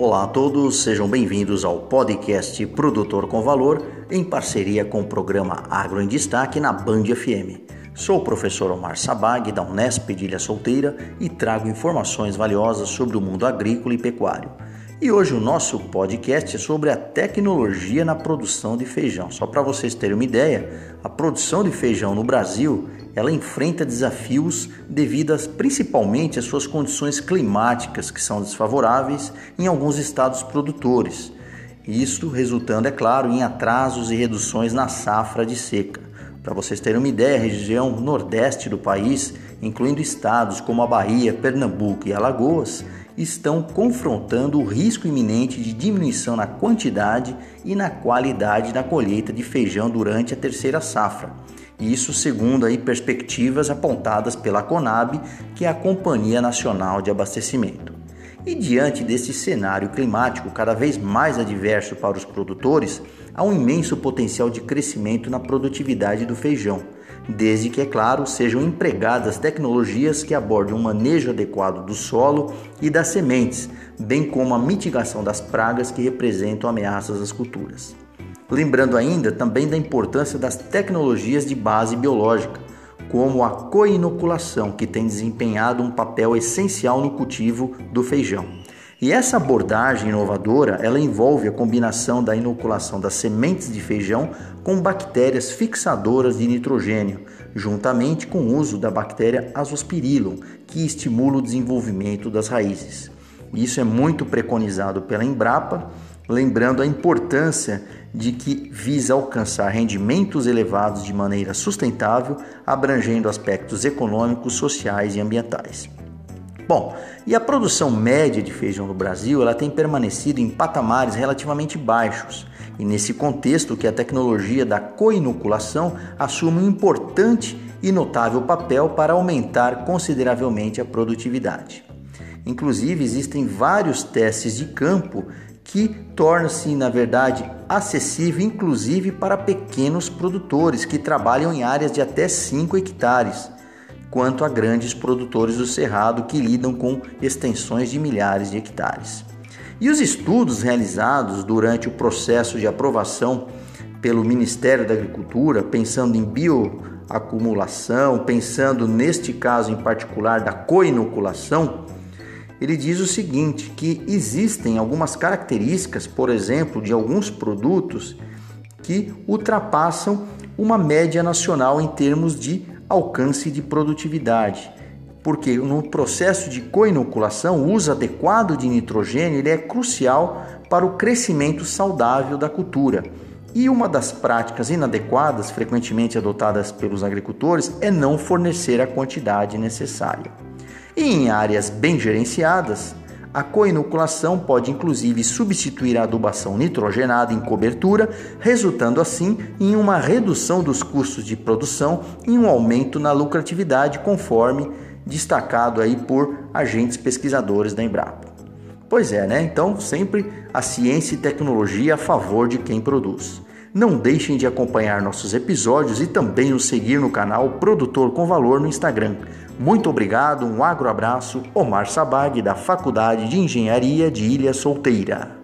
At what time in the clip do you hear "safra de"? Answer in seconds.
34.88-35.56